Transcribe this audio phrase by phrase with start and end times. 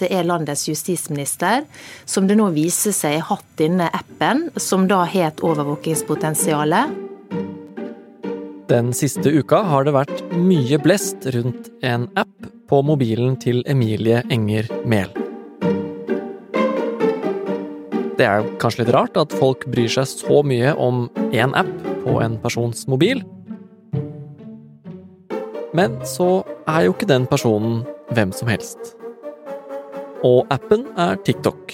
[0.00, 1.66] dette er landets justisminister,
[2.08, 6.72] som det nå viser seg har hatt denne appen, som da har et overvåkingspotensial.
[8.70, 14.22] Den siste uka har det vært mye blest rundt en app på mobilen til Emilie
[14.30, 15.10] Enger Mehl.
[18.16, 21.72] Det er kanskje litt rart at folk bryr seg så mye om én app
[22.04, 23.24] på en persons mobil.
[25.76, 27.82] Men så er jo ikke den personen
[28.14, 28.99] hvem som helst.
[30.26, 31.72] Og appen er TikTok.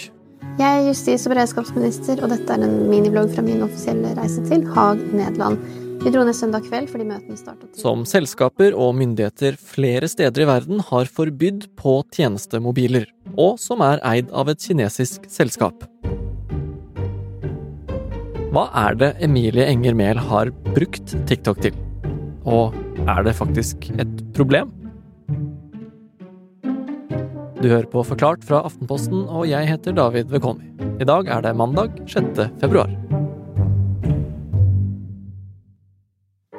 [0.57, 4.62] Jeg er justis- og beredskapsminister, og dette er en miniblogg fra min offisielle reise til
[4.73, 5.59] Haag, Nederland.
[6.05, 10.47] Vi dro ned søndag kveld fordi møtene startet Som selskaper og myndigheter flere steder i
[10.47, 15.83] verden har forbydd på tjenestemobiler, og som er eid av et kinesisk selskap.
[18.55, 21.75] Hva er det Emilie Enger Mehl har brukt TikTok til?
[22.47, 22.77] Og
[23.11, 24.70] er det faktisk et problem?
[27.56, 30.69] Du hører på Forklart fra Aftenposten, og jeg heter David Vekoni.
[31.01, 32.44] I dag er det mandag 6.
[32.61, 32.92] februar.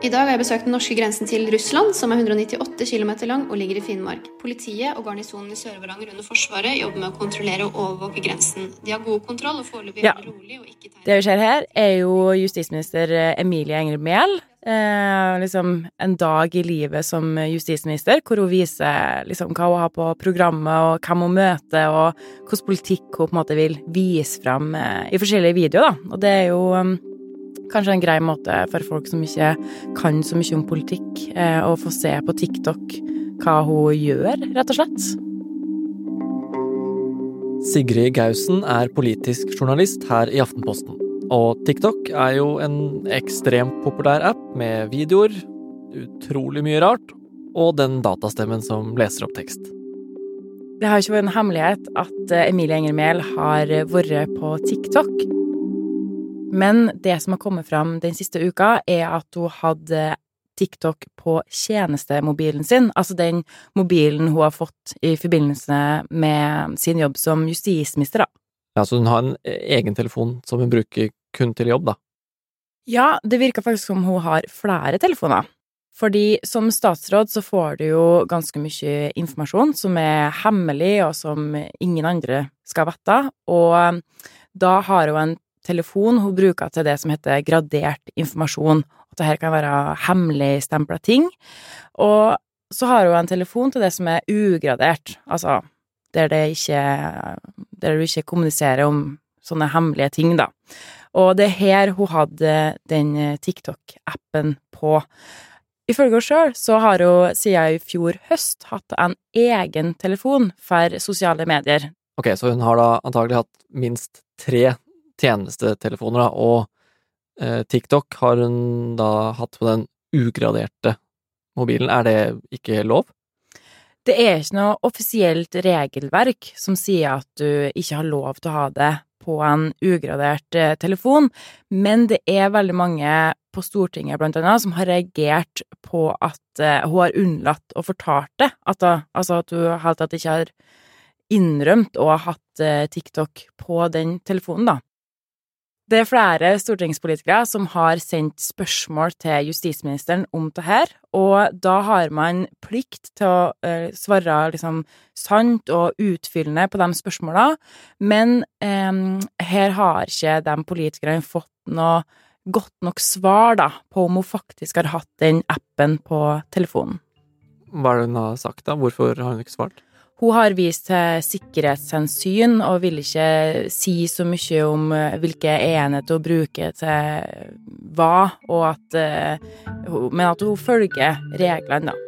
[0.07, 3.41] I dag har jeg besøkt den norske grensen til Russland, som er 198 km lang
[3.51, 4.29] og ligger i Finnmark.
[4.39, 8.69] Politiet og garnisonen i Sør-Varanger under Forsvaret jobber med å kontrollere og overvåke grensen.
[8.87, 10.13] De har god kontroll og foreløpig Ja.
[10.23, 14.39] rolig og ikke tegn Det vi ser her, er jo justisminister Emilie Enger Mehl.
[14.67, 19.89] Eh, liksom en dag i livet som justisminister, hvor hun viser liksom hva hun har
[19.89, 22.15] på programmet, og hvem hun møter, og
[22.47, 25.91] hvilken politikk hun på en måte vil vise fram eh, i forskjellige videoer.
[25.91, 26.11] Da.
[26.11, 26.97] Og det er jo um,
[27.71, 29.53] kanskje en grei måte for folk som ikke
[29.97, 32.99] kan så mye om politikk, eh, å få se på TikTok
[33.43, 35.09] hva hun gjør, rett og slett.
[37.67, 40.95] Sigrid Gausen er politisk journalist her i Aftenposten.
[41.33, 45.33] Og TikTok er jo en ekstremt populær app med videoer,
[45.97, 47.15] utrolig mye rart,
[47.57, 49.59] og den datastemmen som leser opp tekst.
[50.77, 55.36] Det har ikke vært en hemmelighet at eh, Emilie Enger Mehl har vært på TikTok.
[56.53, 60.15] Men det som har kommet fram den siste uka, er at hun hadde
[60.57, 62.89] TikTok på tjenestemobilen sin.
[62.95, 63.43] Altså den
[63.77, 68.29] mobilen hun har fått i forbindelse med sin jobb som justisminister, da.
[68.77, 71.97] Ja, så hun har en egen telefon som hun bruker kun til jobb, da.
[72.87, 75.47] Ja, det virker faktisk som hun har flere telefoner.
[75.97, 81.55] Fordi som statsråd så får du jo ganske mye informasjon som er hemmelig, og som
[81.57, 83.17] ingen andre skal vite.
[83.49, 84.03] Og
[84.53, 85.35] da har hun en
[85.67, 88.83] telefon hun bruker til det som heter gradert informasjon.
[89.13, 91.27] At dette kan være hemmeligstempla ting.
[91.99, 92.37] Og
[92.73, 95.61] så har hun en telefon til det som er ugradert, altså
[96.15, 96.81] der, det ikke,
[97.81, 100.49] der du ikke kommuniserer om sånne hemmelige ting, da.
[101.17, 102.55] Og det er her hun hadde
[102.89, 103.13] den
[103.43, 104.97] TikTok-appen på.
[105.87, 110.97] Ifølge henne sjøl så har hun siden i fjor høst hatt en egen telefon for
[111.03, 111.91] sosiale medier.
[112.19, 114.75] Ok, så hun har da antagelig hatt minst tre
[115.21, 119.85] tjenestetelefoner, da, og eh, TikTok har hun da hatt på den
[120.15, 120.97] ugraderte
[121.57, 121.89] mobilen.
[121.89, 122.17] Er det
[122.53, 123.09] ikke lov?
[124.07, 128.55] Det er ikke noe offisielt regelverk som sier at du ikke har lov til å
[128.55, 128.93] ha det
[129.27, 131.27] på en ugradert eh, telefon,
[131.67, 133.15] men det er veldig mange
[133.51, 138.31] på Stortinget blant annet som har reagert på at eh, hun har unnlatt å fortalt
[138.39, 140.53] det, at, altså at hun helt tatt ikke har
[141.33, 144.77] innrømt å ha hatt eh, TikTok på den telefonen, da.
[145.87, 151.77] Det er flere stortingspolitikere som har sendt spørsmål til justisministeren om det her, og da
[151.87, 154.81] har man plikt til å eh, svare liksom
[155.15, 157.47] sant og utfyllende på de spørsmåla,
[158.03, 158.99] men eh,
[159.47, 162.03] her har ikke de politikerne fått noe
[162.51, 166.19] godt nok svar da, på om hun faktisk har hatt den appen på
[166.51, 166.99] telefonen.
[167.71, 168.75] Hva er det hun har sagt, da?
[168.75, 169.83] Hvorfor har hun ikke svart?
[170.17, 176.17] Hun har vist til sikkerhetshensyn og vil ikke si så mye om eh, hvilke enheter
[176.17, 177.51] hun bruker til
[177.97, 178.31] hva,
[178.71, 179.37] at eh,
[180.09, 182.03] Men at hun følger reglene, da.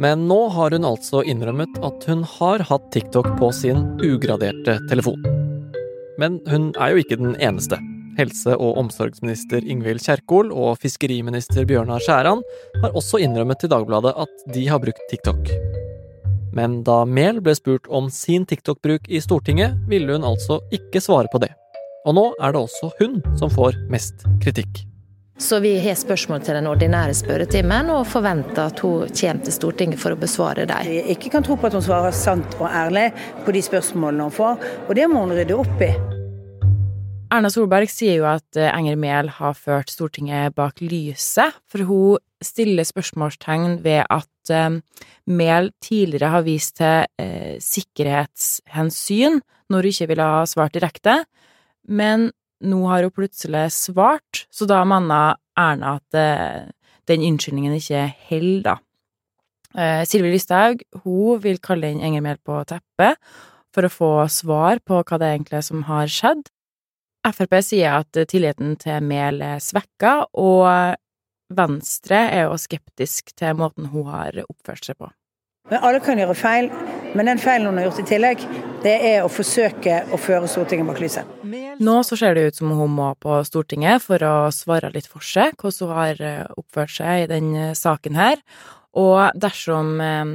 [0.00, 5.20] Men nå har hun altså innrømmet at hun har hatt TikTok på sin ugraderte telefon.
[6.16, 7.76] Men hun er jo ikke den eneste.
[8.16, 12.40] Helse- og omsorgsminister Ingvild Kjerkol og fiskeriminister Bjørnar Skjæran
[12.80, 15.52] har også innrømmet til Dagbladet at de har brukt TikTok.
[16.56, 21.30] Men da Mehl ble spurt om sin TikTok-bruk i Stortinget, ville hun altså ikke svare
[21.32, 21.52] på det.
[22.08, 24.86] Og nå er det også hun som får mest kritikk.
[25.40, 30.00] Så vi har spørsmål til den ordinære spørretimen, og forventer at hun kommer til Stortinget
[30.02, 30.90] for å besvare dem.
[30.92, 33.06] Jeg ikke kan tro på at hun svarer sant og ærlig
[33.46, 35.94] på de spørsmålene hun får, og det må hun rydde opp i.
[37.30, 42.18] Erna Solberg sier jo at eh, Enger Mehl har ført Stortinget bak lyset, for hun
[42.44, 44.80] stiller spørsmålstegn ved at eh,
[45.30, 49.40] Mehl tidligere har vist til eh, sikkerhetshensyn
[49.70, 51.20] når hun ikke ville ha svart direkte,
[51.86, 56.70] men nå har hun plutselig svart, så da mener Erna at eh,
[57.08, 58.76] den unnskyldningen ikke holder, da.
[59.78, 63.20] Eh, Sylvi Listhaug hun vil kalle inn Enger Mehl på teppet
[63.70, 66.48] for å få svar på hva det egentlig er som har skjedd.
[67.30, 70.96] Frp sier at tilliten til Mehl er svekka, og
[71.50, 75.10] Venstre er jo skeptisk til måten hun har oppført seg på.
[75.70, 76.70] Men Alle kan gjøre feil,
[77.14, 78.42] men den feilen hun har gjort i tillegg,
[78.82, 81.28] det er å forsøke å føre Stortinget bak lyset.
[81.80, 85.22] Nå så ser det ut som hun må på Stortinget for å svare litt for
[85.24, 88.42] seg hvordan hun har oppført seg i den saken her.
[88.98, 90.26] Og dersom Eh,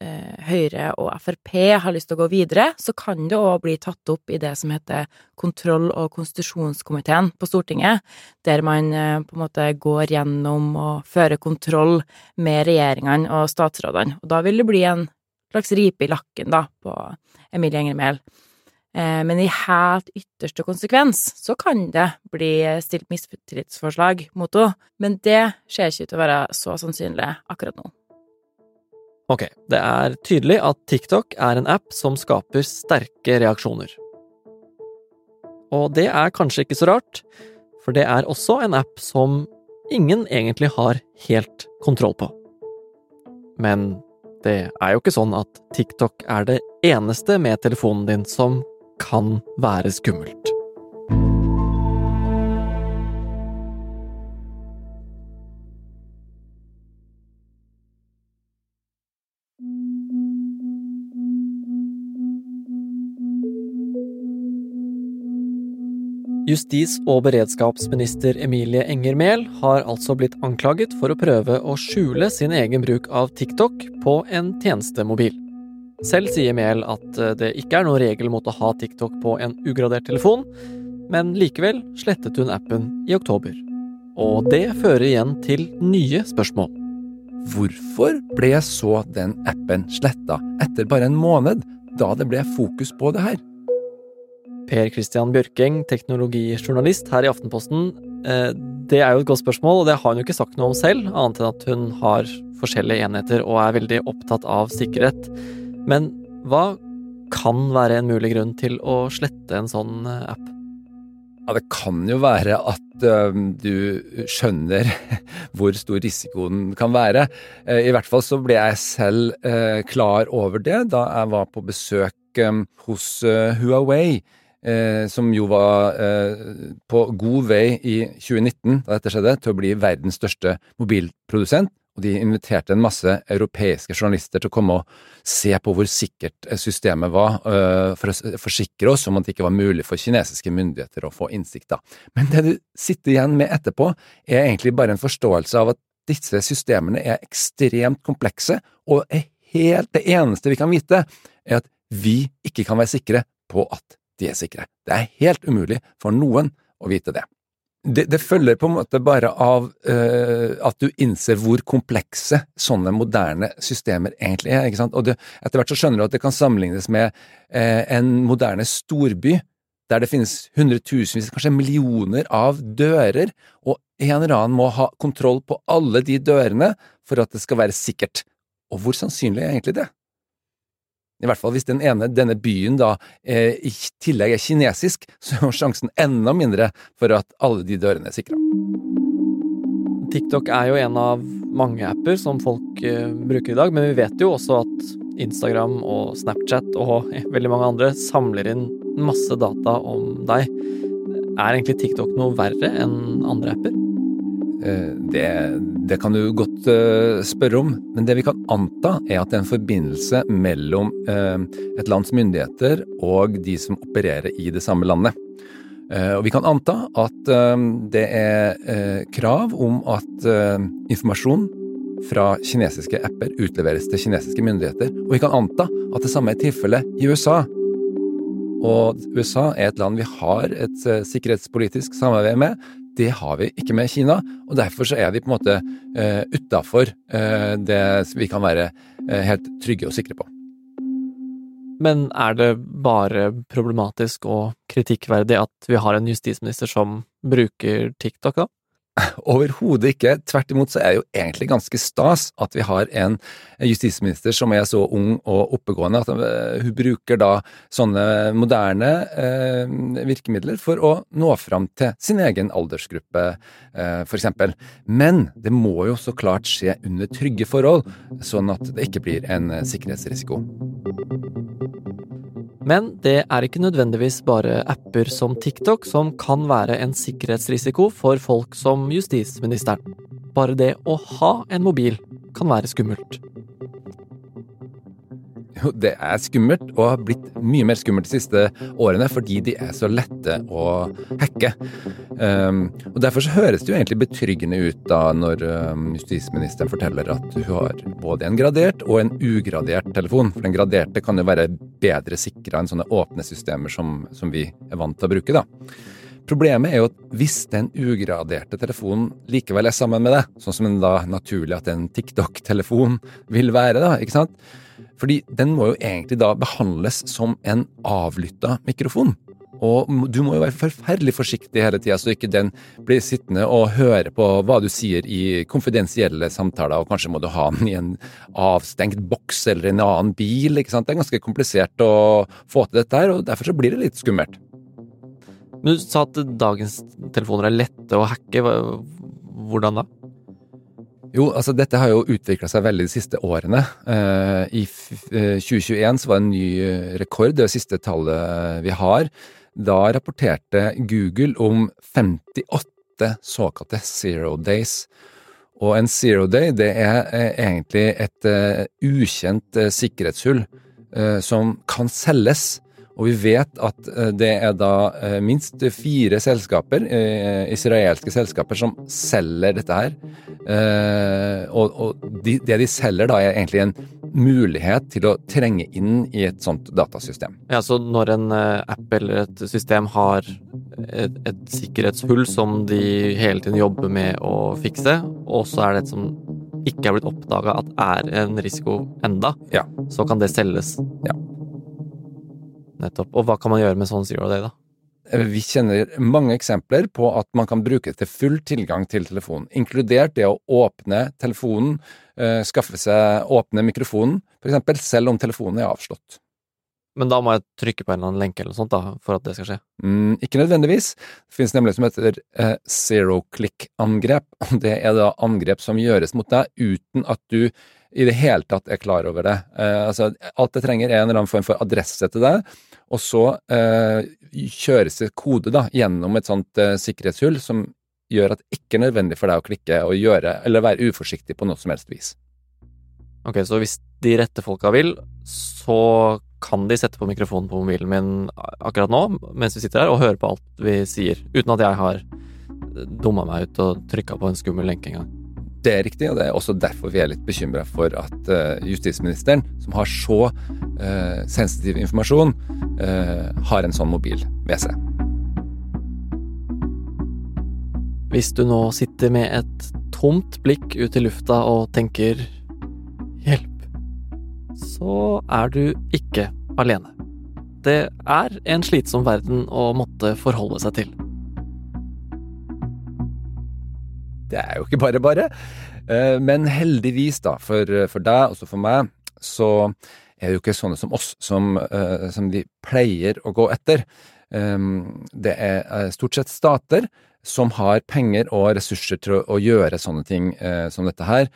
[0.00, 1.50] Høyre og Frp
[1.82, 4.54] har lyst til å gå videre, så kan det òg bli tatt opp i det
[4.56, 5.08] som heter
[5.38, 8.00] kontroll- og konstitusjonskomiteen på Stortinget,
[8.46, 12.00] der man eh, på en måte går gjennom og fører kontroll
[12.40, 14.16] med regjeringene og statsrådene.
[14.22, 15.04] Og da vil det bli en
[15.52, 16.96] slags ripe i lakken, da, på
[17.52, 18.20] Emilie Enger Mehl.
[18.96, 22.54] Eh, men i helt ytterste konsekvens så kan det bli
[22.84, 27.76] stilt mistillitsforslag mot henne, men det ser ikke ut til å være så sannsynlig akkurat
[27.76, 27.92] nå.
[29.30, 33.92] Ok, det er tydelig at TikTok er en app som skaper sterke reaksjoner.
[35.70, 37.22] Og det er kanskje ikke så rart,
[37.84, 39.44] for det er også en app som
[39.94, 40.98] ingen egentlig har
[41.28, 42.30] helt kontroll på.
[43.62, 44.00] Men
[44.42, 48.64] det er jo ikke sånn at TikTok er det eneste med telefonen din som
[48.98, 50.59] kan være skummelt.
[66.50, 72.26] Justis- og beredskapsminister Emilie Enger Mehl har altså blitt anklaget for å prøve å skjule
[72.32, 75.36] sin egen bruk av TikTok på en tjenestemobil.
[76.06, 79.36] Selv sier Mehl at eh, det ikke er noen regel mot å ha TikTok på
[79.44, 80.42] en ugradert telefon,
[81.12, 83.54] men likevel slettet hun appen i oktober.
[84.18, 86.72] Og det fører igjen til nye spørsmål.
[87.52, 91.62] Hvorfor ble så den appen sletta etter bare en måned,
[92.00, 93.38] da det ble fokus på det her?
[94.70, 97.88] Per Christian Bjørkeng, teknologijournalist her i Aftenposten.
[98.22, 98.52] Eh,
[98.90, 100.76] det er jo et godt spørsmål, og det har hun jo ikke sagt noe om
[100.78, 102.30] selv, annet enn at hun har
[102.60, 105.26] forskjellige enheter og er veldig opptatt av sikkerhet.
[105.90, 106.12] Men
[106.46, 106.76] hva
[107.34, 110.46] kan være en mulig grunn til å slette en sånn eh, app?
[111.48, 114.86] Ja, Det kan jo være at uh, du skjønner
[115.58, 117.26] hvor stor risikoen kan være.
[117.66, 119.48] I hvert fall så ble jeg selv
[119.90, 122.38] klar over det da jeg var på besøk
[122.86, 123.06] hos
[123.58, 124.20] Huawei
[124.66, 126.46] eh, som jo var eh,
[126.90, 131.72] på god vei i 2019, da dette skjedde, til å bli verdens største mobilprodusent.
[131.98, 136.46] Og de inviterte en masse europeiske journalister til å komme og se på hvor sikkert
[136.60, 140.52] systemet var, eh, for å forsikre oss om at det ikke var mulig for kinesiske
[140.54, 141.68] myndigheter å få innsikt.
[141.74, 141.80] da.
[142.14, 143.92] Men det du sitter igjen med etterpå,
[144.26, 149.92] er egentlig bare en forståelse av at disse systemene er ekstremt komplekse, og er helt
[149.92, 151.04] det eneste vi kan vite,
[151.44, 154.68] er at vi ikke kan være sikre på at de er sikre.
[154.86, 157.24] Det er helt umulig for noen å vite det.
[157.80, 162.92] Det, det følger på en måte bare av uh, at du innser hvor komplekse sånne
[162.92, 164.66] moderne systemer egentlig er.
[164.68, 164.96] ikke sant?
[164.98, 168.68] Og det, etter hvert så skjønner du at det kan sammenlignes med uh, en moderne
[168.68, 169.38] storby
[169.90, 173.32] der det finnes hundretusenvis, kanskje millioner av dører,
[173.66, 176.74] og en eller annen må ha kontroll på alle de dørene
[177.08, 178.22] for at det skal være sikkert.
[178.70, 179.88] Og hvor sannsynlig er egentlig det?
[181.20, 183.72] I hvert fall hvis den ene, denne byen da eh, i
[184.02, 188.38] tillegg er kinesisk, så er sjansen enda mindre for at alle de dørene er sikra.
[190.10, 191.20] TikTok er jo en av
[191.54, 195.78] mange apper som folk eh, bruker i dag, men vi vet jo også at Instagram
[195.84, 198.66] og Snapchat og veldig mange andre samler inn
[199.00, 200.48] masse data om deg.
[201.38, 203.76] Er egentlig TikTok noe verre enn andre apper?
[204.62, 209.22] Eh, det, det, kan du godt uh, spørre om, men det vi kan anta er
[209.22, 211.40] at det er en forbindelse mellom uh,
[211.80, 215.16] et lands myndigheter og de som opererer i det samme landet.
[215.90, 217.30] Og vi kan anta at
[217.90, 220.26] det er krav om at
[220.86, 221.48] informasjon
[222.06, 226.38] fra kinesiske apper utleveres til kinesiske myndigheter, og vi kan anta at det samme er
[226.38, 227.40] tilfellet i USA.
[228.62, 232.54] Og USA er et land vi har et sikkerhetspolitisk samarbeid med,
[233.00, 236.22] det har vi ikke med Kina, og derfor så er vi på en måte uh,
[236.36, 237.80] utafor uh, det
[238.18, 238.68] vi kan være
[239.08, 240.28] uh, helt trygge og sikre på.
[241.80, 242.50] Men er det
[242.84, 248.46] bare problematisk og kritikkverdig at vi har en justisminister som bruker TikTok, da?
[249.34, 250.16] Overhodet ikke.
[250.28, 253.18] Tvert imot så er det jo egentlig ganske stas at vi har en
[253.66, 257.30] justisminister som er så ung og oppegående at eh, hun bruker da
[257.72, 258.04] sånne
[258.36, 259.74] moderne eh,
[260.08, 263.26] virkemidler for å nå fram til sin egen aldersgruppe,
[263.74, 264.30] eh, f.eks.
[264.86, 267.86] Men det må jo så klart skje under trygge forhold,
[268.24, 270.42] sånn at det ikke blir en sikkerhetsrisiko.
[272.70, 278.20] Men det er ikke nødvendigvis bare apper som TikTok som kan være en sikkerhetsrisiko for
[278.22, 279.96] folk som justisministeren.
[280.36, 281.98] Bare det å ha en mobil
[282.36, 283.18] kan være skummelt.
[285.60, 288.46] Jo, det er skummelt, og har blitt mye mer skummelt de siste
[288.80, 290.64] årene fordi de er så lette å
[291.20, 291.52] hacke.
[292.16, 292.62] Um,
[292.92, 297.36] og Derfor så høres det jo egentlig betryggende ut da når um, justisministeren forteller at
[297.36, 300.32] hun har både en gradert og en ugradert telefon.
[300.34, 301.48] For den graderte kan jo være
[301.80, 305.36] bedre sikra enn sånne åpne systemer som, som vi er vant til å bruke.
[305.36, 305.44] da.
[306.30, 310.68] Problemet er jo at hvis den ugraderte telefonen likevel er sammen med deg, sånn som
[310.68, 313.00] en da naturlig at en TikTok-telefon
[313.34, 314.36] vil være, da, ikke sant
[315.00, 319.14] fordi den må jo egentlig da behandles som en avlytta mikrofon.
[319.64, 322.48] Og du må jo være forferdelig forsiktig hele tida, så ikke den
[322.86, 327.28] blir sittende og høre på hva du sier i konfidensielle samtaler, og kanskje må du
[327.32, 327.90] ha den i en
[328.32, 330.60] avstengt boks eller en annen bil.
[330.60, 330.88] ikke sant?
[330.88, 331.92] Det er ganske komplisert å
[332.48, 334.40] få til dette her, og derfor så blir det litt skummelt.
[335.60, 336.80] Men du sa at dagens
[337.14, 338.42] telefoner er lette å hacke.
[339.50, 339.86] Hvordan da?
[341.10, 343.64] Jo, altså dette har jo utvikla seg veldig de siste årene.
[343.82, 348.74] Uh, I 2021 eh, så var det en ny eh, rekord, det siste tallet vi
[348.78, 349.10] har.
[349.58, 354.84] Da rapporterte Google om 58 såkalte zero days.
[355.60, 358.28] Og en zero day, det er egentlig et
[358.86, 360.46] ukjent sikkerhetshull
[361.20, 362.62] som kan selges
[363.00, 368.58] og vi vet at eh, det er da eh, minst fire selskaper, eh, israelske selskaper,
[368.60, 369.96] som selger dette her.
[371.50, 373.74] Og, og det de selger da, er egentlig en
[374.16, 377.36] mulighet til å trenge inn i et sånt datasystem.
[377.52, 382.80] Ja, Så når en app eller et system har et, et sikkerhetshull som de
[383.20, 386.08] hele tiden jobber med å fikse, og så er det et som
[386.66, 389.64] ikke er blitt oppdaga at er en risiko enda, ja.
[389.92, 390.76] så kan det selges.
[391.06, 391.16] Ja.
[392.80, 393.12] Nettopp.
[393.14, 394.52] Og hva kan man gjøre med sånn zero day, da?
[395.10, 399.48] Eh, vi kjenner mange eksempler på at man kan bruke til full tilgang til telefonen,
[399.56, 401.78] inkludert det å åpne telefonen,
[402.16, 404.84] eh, skaffe seg åpne mikrofonen, f.eks.
[404.86, 406.20] selv om telefonen er avslått.
[406.98, 409.16] Men da må jeg trykke på en eller annen lenke eller noe sånt da, for
[409.16, 409.58] at det skal skje?
[409.84, 410.88] Mm, ikke nødvendigvis.
[410.98, 414.26] Det finnes nemlig som heter eh, zero click-angrep.
[414.64, 417.46] Det er da angrep som gjøres mot deg uten at du
[417.90, 419.36] i det hele tatt er klar over det.
[419.58, 422.58] Eh, altså, alt det trenger er en eller annen form for adresse til deg,
[422.90, 427.62] og så eh, kjøres det kode da, gjennom et sånt eh, sikkerhetshull som
[428.10, 431.36] gjør at det ikke er nødvendig for deg å klikke og gjøre, eller være uforsiktig
[431.38, 432.16] på noe som helst vis.
[433.28, 434.96] Ok, så hvis de rette folka vil,
[435.28, 439.04] så kan de sette på mikrofonen på mobilen min akkurat nå,
[439.36, 442.02] mens vi sitter her, og høre på alt vi sier, uten at jeg har
[443.04, 445.19] dumma meg ut og trykka på en skummel lenke engang.
[445.60, 448.56] Det er riktig, og det er også derfor vi er litt bekymra for at uh,
[448.64, 452.32] justisministeren, som har så uh, sensitiv informasjon,
[452.80, 454.78] uh, har en sånn mobil ved seg.
[458.10, 462.24] Hvis du nå sitter med et tomt blikk ut i lufta og tenker
[463.20, 463.68] 'hjelp',
[464.56, 465.62] så er du
[465.94, 466.90] ikke alene.
[467.60, 470.99] Det er en slitsom verden å måtte forholde seg til.
[474.30, 475.26] Det er jo ikke bare bare.
[475.90, 479.50] Eh, men heldigvis, da, for, for deg, også for meg, så
[480.20, 483.84] er det jo ikke sånne som oss som, eh, som de pleier å gå etter.
[484.36, 486.86] Ehm, det er eh, stort sett stater
[487.26, 490.30] som har penger og ressurser til å gjøre sånne ting
[490.72, 491.26] som dette her.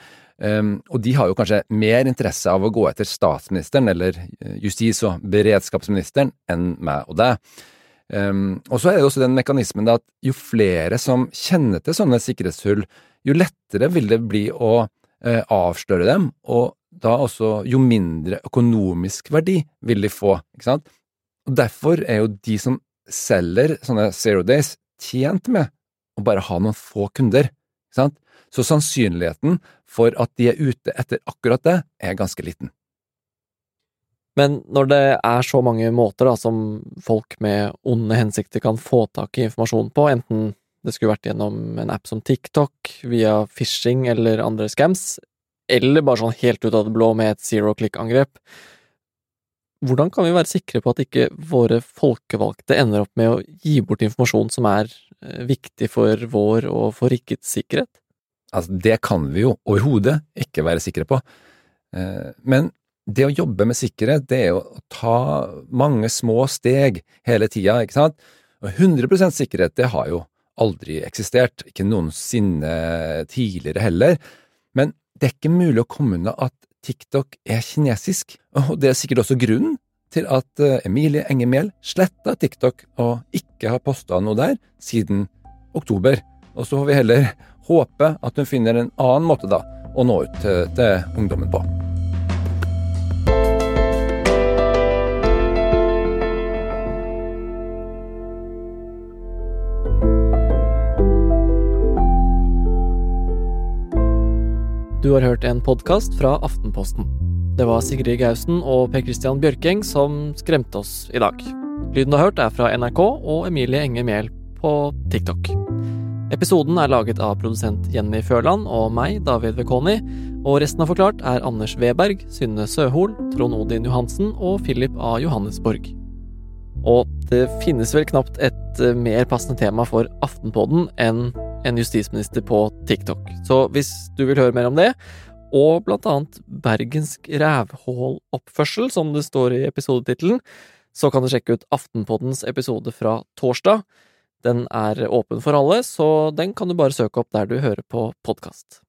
[0.41, 4.17] Um, og de har jo kanskje mer interesse av å gå etter statsministeren eller
[4.65, 7.37] justis- og beredskapsministeren enn meg og deg.
[8.13, 12.21] Um, og så er det også den mekanismen at jo flere som kjenner til sånne
[12.21, 12.85] sikkerhetshull,
[13.25, 19.33] jo lettere vil det bli å uh, avsløre dem, og da også jo mindre økonomisk
[19.35, 19.57] verdi
[19.89, 20.93] vil de få, ikke sant.
[21.49, 22.79] Og derfor er jo de som
[23.11, 25.73] selger sånne zero days, tjent med
[26.15, 28.21] å bare ha noen få kunder, ikke sant.
[28.55, 29.59] Så sannsynligheten
[29.91, 32.71] for at de er ute etter akkurat det, er ganske liten.
[34.39, 39.05] Men når det er så mange måter da, som folk med onde hensikter kan få
[39.15, 40.53] tak i informasjon på, enten
[40.85, 45.17] det skulle vært gjennom en app som TikTok, via phishing eller andre scams,
[45.71, 48.33] eller bare sånn helt ut av det blå med et zero click-angrep,
[49.85, 53.81] hvordan kan vi være sikre på at ikke våre folkevalgte ender opp med å gi
[53.85, 57.91] bort informasjon som er eh, viktig for vår og for rikets sikkerhet?
[58.55, 61.19] Altså, det kan vi jo overhodet ikke være sikre på.
[61.97, 62.71] Eh, men
[63.05, 65.17] det å jobbe med sikkerhet, det er å ta
[65.69, 68.17] mange små steg hele tida, ikke sant?
[68.65, 70.23] Og 100 sikkerhet, det har jo
[70.61, 74.19] aldri eksistert, ikke noensinne tidligere heller.
[74.75, 78.99] Men det er ikke mulig å komme unna at TikTok er kinesisk, og det er
[78.99, 79.79] sikkert også grunnen
[80.15, 85.27] til at eh, Emilie Enger sletta TikTok og ikke har posta noe der siden
[85.75, 86.21] oktober.
[86.55, 87.27] Og så får vi heller
[87.67, 91.65] håpe at hun finner en annen måte da å nå ut til, til ungdommen på.
[105.05, 107.05] Du har hørt en podkast fra Aftenposten.
[107.59, 111.43] Det var Sigrid Gausen og Per Christian Bjørkeng som skremte oss i dag.
[111.93, 114.31] Lyden du har hørt er fra NRK og Emilie Enger Mehl
[114.63, 114.73] på
[115.13, 115.51] TikTok.
[116.33, 119.99] Episoden er laget av produsent Jenny Førland og meg, David Vekoni,
[120.41, 125.19] og resten av Forklart er Anders Weberg, Synne Søhol, Trond Odin Johansen og Philip A.
[125.21, 125.93] Johannesborg.
[126.89, 131.27] Og det finnes vel knapt et eh, mer passende tema for Aftenpodden enn
[131.65, 133.31] en justisminister på TikTok.
[133.49, 134.93] Så hvis du vil høre mer om det,
[135.55, 140.41] og blant annet bergensk rævhåloppførsel, som det står i episodetittelen,
[140.95, 143.83] så kan du sjekke ut Aftenpoddens episode fra torsdag.
[144.45, 147.83] Den er åpen for alle, så den kan du bare søke opp der du hører
[147.89, 148.84] på podkast.